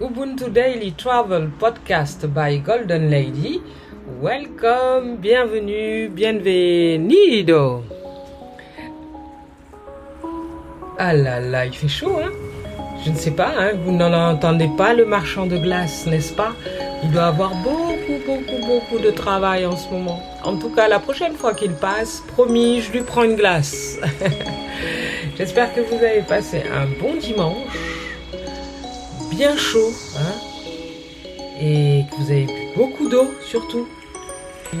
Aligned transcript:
Ubuntu 0.00 0.48
Daily 0.48 0.92
Travel 0.92 1.50
Podcast 1.58 2.26
by 2.32 2.56
Golden 2.56 3.10
Lady. 3.10 3.60
Welcome, 4.22 5.18
bienvenue, 5.20 6.08
bienvenido. 6.08 7.84
Ah 10.98 11.12
là 11.12 11.38
là, 11.40 11.66
il 11.66 11.74
fait 11.74 11.86
chaud, 11.86 12.16
hein 12.16 12.32
Je 13.04 13.10
ne 13.10 13.16
sais 13.16 13.32
pas, 13.32 13.52
hein 13.58 13.72
vous 13.84 13.92
n'en 13.92 14.14
entendez 14.14 14.70
pas 14.78 14.94
le 14.94 15.04
marchand 15.04 15.44
de 15.44 15.58
glace, 15.58 16.06
n'est-ce 16.06 16.32
pas? 16.32 16.52
Il 17.02 17.10
doit 17.10 17.26
avoir 17.26 17.52
beaucoup, 17.56 18.18
beaucoup, 18.26 18.66
beaucoup 18.66 18.98
de 18.98 19.10
travail 19.10 19.66
en 19.66 19.76
ce 19.76 19.90
moment. 19.90 20.22
En 20.44 20.56
tout 20.56 20.70
cas, 20.70 20.88
la 20.88 20.98
prochaine 20.98 21.34
fois 21.34 21.52
qu'il 21.52 21.72
passe, 21.72 22.22
promis, 22.28 22.80
je 22.80 22.90
lui 22.90 23.02
prends 23.02 23.24
une 23.24 23.36
glace. 23.36 23.98
J'espère 25.36 25.74
que 25.74 25.82
vous 25.82 25.96
avez 25.96 26.22
passé 26.22 26.62
un 26.72 26.86
bon 27.02 27.16
dimanche, 27.16 27.89
bien 29.30 29.56
chaud, 29.56 29.92
hein 30.16 30.34
Et 31.60 32.04
que 32.10 32.16
vous 32.16 32.30
avez 32.30 32.46
bu 32.46 32.52
beaucoup 32.76 33.08
d'eau, 33.08 33.30
surtout. 33.46 33.86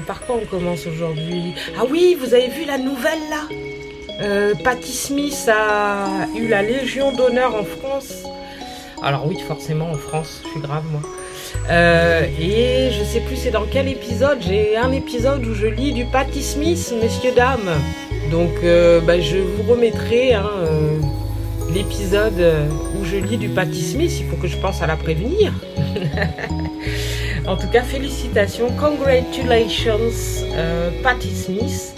Par 0.06 0.20
quoi 0.24 0.36
on 0.40 0.46
commence 0.46 0.86
aujourd'hui? 0.86 1.54
Ah 1.76 1.82
oui, 1.90 2.16
vous 2.20 2.32
avez 2.34 2.48
vu 2.48 2.64
la 2.64 2.78
nouvelle 2.78 3.18
là? 3.28 3.48
Euh, 4.22 4.54
Patty 4.62 4.92
Smith 4.92 5.48
a 5.48 6.26
eu 6.36 6.46
la 6.46 6.62
Légion 6.62 7.12
d'honneur 7.12 7.54
en 7.54 7.64
France. 7.64 8.24
Alors 9.02 9.26
oui, 9.26 9.38
forcément 9.48 9.90
en 9.90 9.96
France, 9.96 10.42
je 10.54 10.60
grave 10.60 10.84
moi. 10.92 11.00
Euh, 11.70 12.26
et 12.38 12.90
je 12.92 13.02
sais 13.02 13.20
plus 13.20 13.36
c'est 13.36 13.50
dans 13.50 13.64
quel 13.64 13.88
épisode. 13.88 14.38
J'ai 14.40 14.76
un 14.76 14.92
épisode 14.92 15.44
où 15.46 15.54
je 15.54 15.66
lis 15.66 15.92
du 15.92 16.04
Patty 16.04 16.42
Smith, 16.42 16.94
messieurs 17.00 17.32
dames. 17.34 17.70
Donc 18.30 18.52
euh, 18.62 19.00
bah, 19.00 19.20
je 19.20 19.38
vous 19.38 19.72
remettrai 19.72 20.34
hein, 20.34 20.50
l'épisode 21.74 22.68
où 22.96 23.04
je 23.04 23.16
lis 23.16 23.36
du 23.36 23.48
Patty 23.48 23.82
Smith. 23.82 24.12
Il 24.20 24.26
faut 24.26 24.36
que 24.36 24.48
je 24.48 24.56
pense 24.56 24.82
à 24.82 24.86
la 24.86 24.96
prévenir. 24.96 25.52
en 27.46 27.56
tout 27.56 27.68
cas, 27.68 27.82
félicitations, 27.82 28.68
congratulations, 28.78 29.98
Patty 31.02 31.34
Smith. 31.34 31.94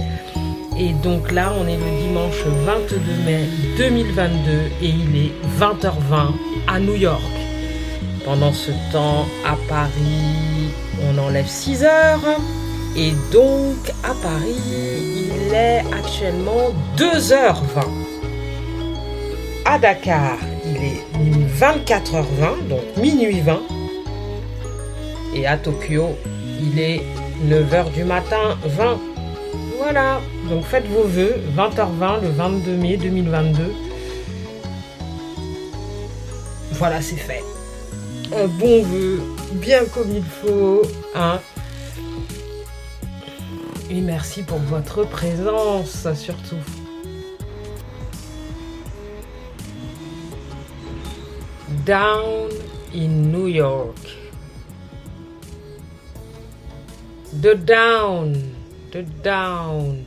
Et 0.78 0.92
donc 1.02 1.30
là, 1.30 1.52
on 1.58 1.66
est 1.66 1.76
le 1.76 2.02
dimanche 2.02 2.42
22 2.64 2.96
mai 3.24 3.44
2022 3.76 4.50
et 4.82 4.88
il 4.88 5.16
est 5.16 5.32
20h20 5.60 6.32
à 6.66 6.80
New 6.80 6.94
York. 6.94 7.20
Pendant 8.24 8.52
ce 8.52 8.70
temps, 8.92 9.26
à 9.44 9.56
Paris, 9.68 10.70
on 11.02 11.18
enlève 11.18 11.46
6 11.46 11.84
heures. 11.84 12.38
Et 12.96 13.12
donc, 13.32 13.90
à 14.02 14.14
Paris, 14.22 14.56
il 14.66 15.54
est 15.54 15.82
actuellement 15.92 16.72
2h20. 16.96 18.01
À 19.64 19.78
Dakar, 19.78 20.38
il 20.66 20.76
est 20.76 21.02
24h20, 21.58 22.68
donc 22.68 22.80
minuit 22.96 23.40
20. 23.40 23.60
Et 25.34 25.46
à 25.46 25.56
Tokyo, 25.56 26.10
il 26.60 26.78
est 26.80 27.02
9h 27.46 27.92
du 27.92 28.04
matin 28.04 28.58
20. 28.64 28.98
Voilà, 29.78 30.20
donc 30.50 30.64
faites 30.64 30.86
vos 30.88 31.04
vœux, 31.04 31.36
20h20 31.56 32.22
le 32.22 32.28
22 32.30 32.72
mai 32.72 32.96
2022. 32.96 33.72
Voilà, 36.72 37.00
c'est 37.00 37.16
fait. 37.16 37.42
Un 38.36 38.48
bon 38.48 38.82
vœu, 38.82 39.22
bien 39.52 39.84
comme 39.86 40.10
il 40.14 40.24
faut, 40.24 40.82
hein. 41.14 41.38
Et 43.90 44.00
merci 44.00 44.42
pour 44.42 44.58
votre 44.58 45.04
présence, 45.04 46.08
surtout. 46.14 46.56
Dawn 51.84 52.50
in 52.92 53.32
New 53.32 53.46
York. 53.46 53.96
The 57.40 57.54
down 57.54 58.56
the 58.92 59.02
down, 59.04 60.06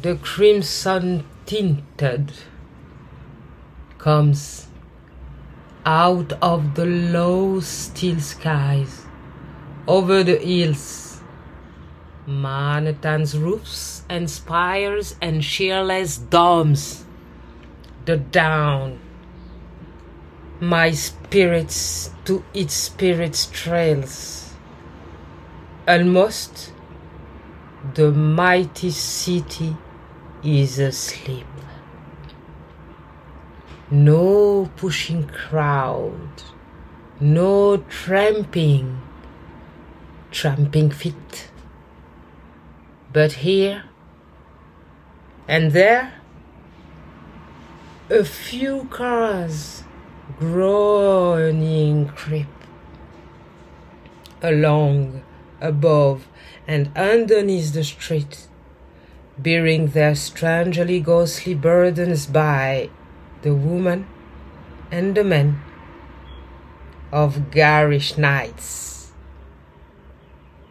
the 0.00 0.16
crimson 0.16 1.26
tinted 1.44 2.32
comes 3.98 4.66
out 5.84 6.32
of 6.40 6.74
the 6.74 6.86
low 6.86 7.60
still 7.60 8.18
skies 8.18 9.04
over 9.86 10.24
the 10.24 10.38
hills, 10.38 11.20
Manhattan's 12.26 13.36
roofs 13.36 14.02
and 14.08 14.30
spires 14.30 15.16
and 15.20 15.42
cheerless 15.42 16.16
domes, 16.16 17.04
the 18.06 18.16
down, 18.16 18.98
my 20.60 20.90
spirits 20.90 22.10
to 22.24 22.44
its 22.54 22.74
spirit's 22.74 23.46
trails 23.46 24.50
Almost 25.90 26.72
the 27.94 28.12
mighty 28.12 28.90
city 28.90 29.76
is 30.44 30.78
asleep. 30.78 31.46
No 33.90 34.70
pushing 34.76 35.26
crowd, 35.26 36.44
no 37.18 37.78
tramping, 37.88 39.00
tramping 40.30 40.90
feet. 40.90 41.50
But 43.12 43.32
here 43.32 43.82
and 45.48 45.72
there, 45.72 46.12
a 48.08 48.22
few 48.22 48.84
cars 48.90 49.82
groaning 50.38 52.08
creep 52.08 52.46
along 54.42 55.22
above 55.60 56.26
and 56.66 56.90
underneath 56.96 57.72
the 57.72 57.84
street, 57.84 58.48
bearing 59.38 59.88
their 59.88 60.14
strangely 60.14 61.00
ghostly 61.00 61.54
burdens 61.54 62.26
by 62.26 62.88
the 63.42 63.54
woman 63.54 64.06
and 64.90 65.14
the 65.14 65.24
men 65.24 65.60
of 67.12 67.50
garish 67.50 68.16
nights. 68.16 69.12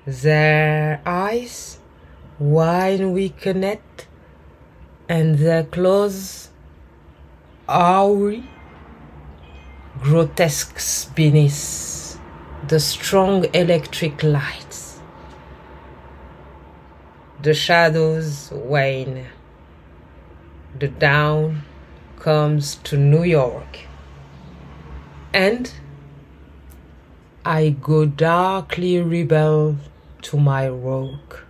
Their 0.06 1.02
eyes 1.06 1.80
wine 2.40 3.12
we 3.12 3.30
and 5.10 5.38
their 5.38 5.64
clothes 5.64 6.50
we 7.68 8.44
grotesque 10.02 11.14
beneath 11.14 12.18
the 12.68 12.80
strong 12.80 13.46
electric 13.54 14.24
lights. 14.24 15.00
The 17.42 17.54
shadows 17.54 18.50
wane. 18.52 19.26
The 20.78 20.88
dawn 20.88 21.64
comes 22.18 22.76
to 22.86 22.98
New 22.98 23.24
York. 23.24 23.80
And 25.34 25.72
I 27.44 27.70
go 27.70 28.06
darkly 28.06 29.02
rebel 29.02 29.76
to 30.22 30.38
my 30.38 30.70
work. 30.70 31.46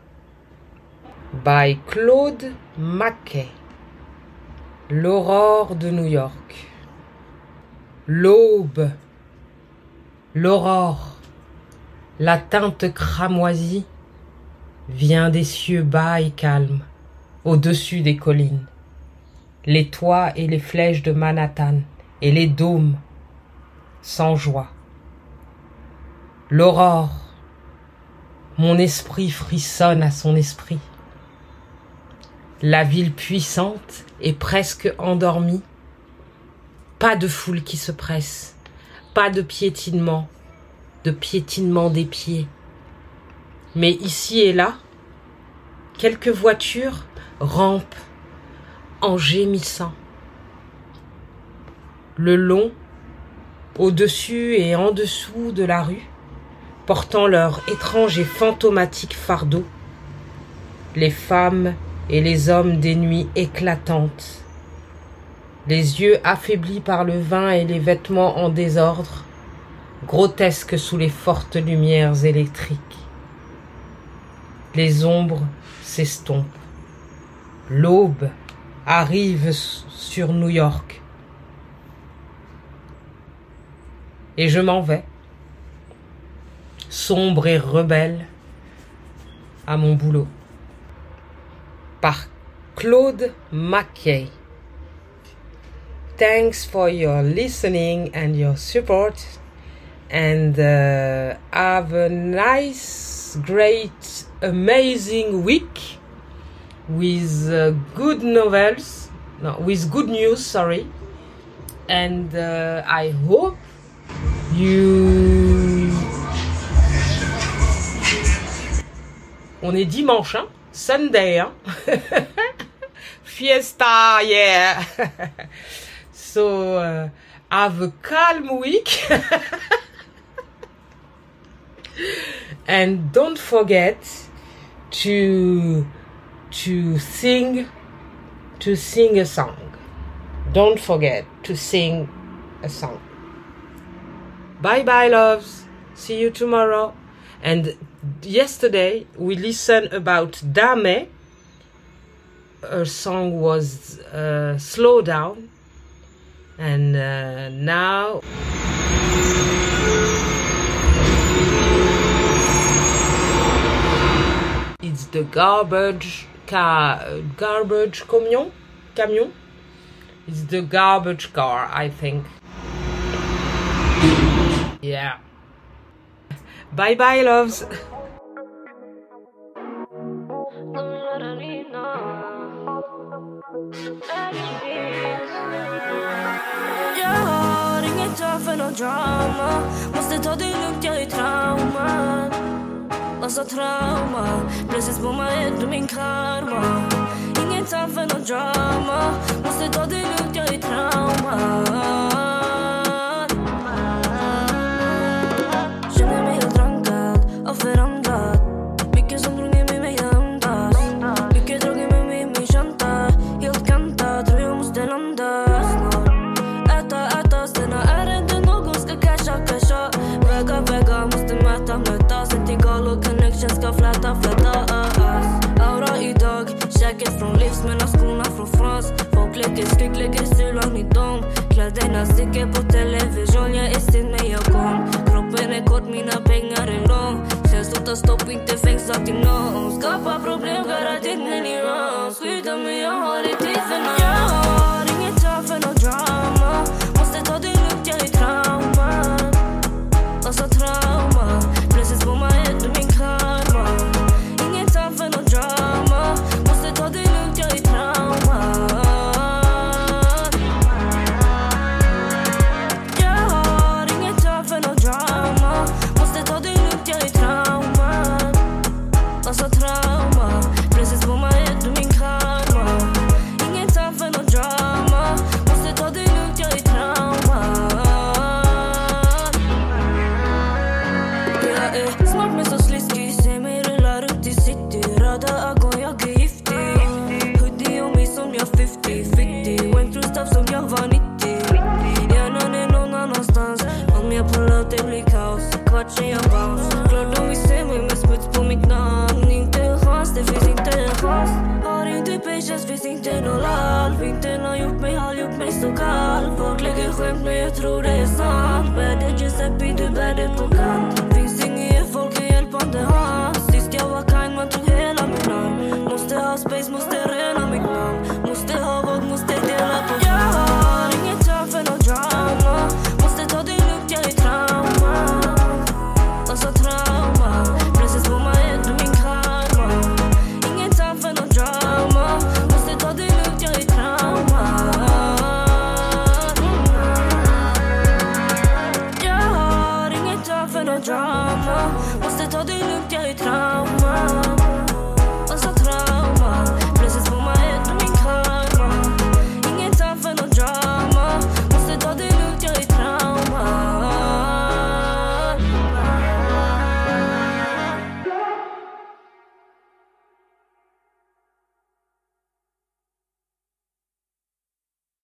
By 1.43 1.79
Claude 1.85 2.55
McKay. 2.77 3.49
L'aurore 4.89 5.75
de 5.75 5.91
New 5.91 6.05
York. 6.07 6.68
L'aube 8.11 8.89
L'aurore, 10.33 11.15
la 12.19 12.39
teinte 12.39 12.91
cramoisie, 12.91 13.85
vient 14.89 15.29
des 15.29 15.43
cieux 15.43 15.83
bas 15.83 16.19
et 16.19 16.31
calmes, 16.31 16.79
au-dessus 17.45 18.01
des 18.01 18.17
collines. 18.17 18.65
Les 19.67 19.91
toits 19.91 20.35
et 20.35 20.47
les 20.47 20.57
flèches 20.57 21.03
de 21.03 21.11
Manhattan 21.11 21.81
et 22.23 22.31
les 22.31 22.47
dômes, 22.47 22.95
sans 24.01 24.35
joie. 24.35 24.71
L'aurore, 26.49 27.13
mon 28.57 28.79
esprit 28.79 29.29
frissonne 29.29 30.01
à 30.01 30.09
son 30.09 30.35
esprit. 30.35 30.79
La 32.63 32.83
ville 32.83 33.13
puissante 33.13 34.03
est 34.19 34.33
presque 34.33 34.91
endormie. 34.97 35.61
Pas 36.99 37.15
de 37.15 37.27
foule 37.27 37.63
qui 37.63 37.77
se 37.77 37.91
presse 37.91 38.55
pas 39.13 39.29
de 39.29 39.41
piétinement, 39.41 40.27
de 41.03 41.11
piétinement 41.11 41.89
des 41.89 42.05
pieds. 42.05 42.47
Mais 43.75 43.91
ici 43.91 44.39
et 44.39 44.53
là, 44.53 44.75
quelques 45.97 46.29
voitures 46.29 47.05
rampent 47.39 47.95
en 49.01 49.17
gémissant. 49.17 49.93
Le 52.17 52.35
long, 52.35 52.71
au-dessus 53.77 54.55
et 54.55 54.75
en 54.75 54.91
dessous 54.91 55.51
de 55.51 55.63
la 55.63 55.83
rue, 55.83 56.07
portant 56.85 57.27
leur 57.27 57.61
étrange 57.69 58.19
et 58.19 58.25
fantomatique 58.25 59.15
fardeau, 59.15 59.65
les 60.95 61.11
femmes 61.11 61.73
et 62.09 62.21
les 62.21 62.49
hommes 62.49 62.79
des 62.79 62.95
nuits 62.95 63.27
éclatantes, 63.35 64.43
les 65.67 66.01
yeux 66.01 66.19
affaiblis 66.23 66.79
par 66.79 67.03
le 67.03 67.19
vin 67.19 67.51
et 67.51 67.65
les 67.65 67.79
vêtements 67.79 68.37
en 68.37 68.49
désordre, 68.49 69.23
grotesques 70.05 70.79
sous 70.79 70.97
les 70.97 71.09
fortes 71.09 71.57
lumières 71.57 72.25
électriques. 72.25 72.79
Les 74.75 75.05
ombres 75.05 75.45
s'estompent. 75.83 76.45
L'aube 77.69 78.29
arrive 78.85 79.51
sur 79.51 80.33
New 80.33 80.49
York. 80.49 81.01
Et 84.37 84.47
je 84.47 84.59
m'en 84.59 84.81
vais, 84.81 85.03
sombre 86.89 87.47
et 87.47 87.57
rebelle, 87.57 88.25
à 89.67 89.77
mon 89.77 89.95
boulot. 89.95 90.27
Par 92.01 92.27
Claude 92.75 93.33
Mackay. 93.51 94.29
Thanks 96.19 96.65
for 96.65 96.89
your 96.89 97.23
listening 97.23 98.13
and 98.13 98.35
your 98.35 98.57
support. 98.57 99.25
And 100.09 100.59
uh, 100.59 101.37
have 101.53 101.93
a 101.93 102.09
nice, 102.09 103.37
great, 103.41 104.25
amazing 104.41 105.45
week 105.45 105.97
with 106.89 107.49
uh, 107.49 107.71
good 107.95 108.21
novels, 108.21 109.09
no, 109.41 109.59
with 109.59 109.89
good 109.89 110.09
news, 110.09 110.45
sorry. 110.45 110.85
And 111.87 112.35
uh, 112.35 112.83
I 112.85 113.11
hope 113.11 113.55
you. 114.53 115.89
On 119.63 119.73
est 119.73 119.85
dimanche, 119.85 120.35
hein? 120.35 120.47
Sunday, 120.73 121.39
hein? 121.39 121.53
Fiesta, 123.23 124.19
yeah! 124.21 124.83
so, 126.19 126.77
uh, 126.77 127.09
have 127.49 127.81
a 127.81 127.89
calm 128.01 128.59
week. 128.59 129.09
and 132.67 133.11
don't 133.11 133.37
forget 133.37 133.97
to 134.91 135.85
to 136.51 136.99
sing 136.99 137.67
to 138.59 138.75
sing 138.75 139.19
a 139.19 139.25
song. 139.25 139.57
Don't 140.53 140.79
forget 140.79 141.25
to 141.43 141.55
sing 141.55 142.09
a 142.61 142.69
song. 142.69 143.01
Bye 144.61 144.83
bye 144.83 145.07
loves. 145.07 145.65
See 145.95 146.19
you 146.19 146.29
tomorrow. 146.29 146.93
And 147.41 147.75
yesterday 148.21 149.07
we 149.17 149.35
listened 149.35 149.93
about 149.93 150.41
dame. 150.51 151.07
Her 152.61 152.85
song 152.85 153.39
was 153.39 153.99
uh, 153.99 154.57
slow 154.57 155.01
down 155.01 155.49
and 156.59 156.95
uh, 156.95 157.47
now 157.49 158.19
it's 164.83 165.05
the 165.05 165.23
garbage 165.23 166.27
car 166.47 167.21
garbage 167.37 168.01
camion 168.01 168.51
camion 168.93 169.31
it's 170.27 170.43
the 170.43 170.61
garbage 170.61 171.31
car 171.31 171.69
i 171.71 171.87
think. 171.87 172.25
Yeah. 174.81 175.17
Bye 176.71 176.95
bye 176.95 177.21
loves 177.21 177.65
Jag 183.51 183.59
har 187.09 187.81
inget 187.81 188.17
tag 188.17 188.41
för 188.41 188.55
någon 188.55 188.73
drama. 188.73 189.61
Måste 189.95 190.17
ta 190.17 190.35
det 190.35 190.45
lugnt, 190.45 190.83
jag 190.83 191.01
är 191.01 191.05
trauma. 191.05 192.29
Massa 193.21 193.43
trauma. 193.43 194.51
Plötsligt 194.69 195.01
på 195.01 195.13
my 195.13 195.67
min 195.67 195.87
karma. 195.87 196.98
Allting 229.79 229.93
ligger 229.93 230.25
så 230.25 230.77
i 230.77 230.83
dom 230.83 231.23
Kläderna 231.49 232.05
sticker 232.05 232.45
på 232.45 232.61
television 232.61 233.55
Jag 233.55 233.65
är 233.65 233.79
sen 233.79 234.05
när 234.05 234.31
jag 234.31 234.43
kom 234.43 234.91
Kroppen 235.07 235.51
är 235.51 235.65
kort, 235.65 235.89
mina 235.89 236.21
pengar 236.25 236.67
är 236.67 236.87
lång 236.87 237.29
Känns 237.51 237.73
utan 237.81 237.97
stopp, 237.97 238.29
inte 238.29 238.57
fängslad 238.57 239.05
till 239.05 239.15
nån 239.15 239.38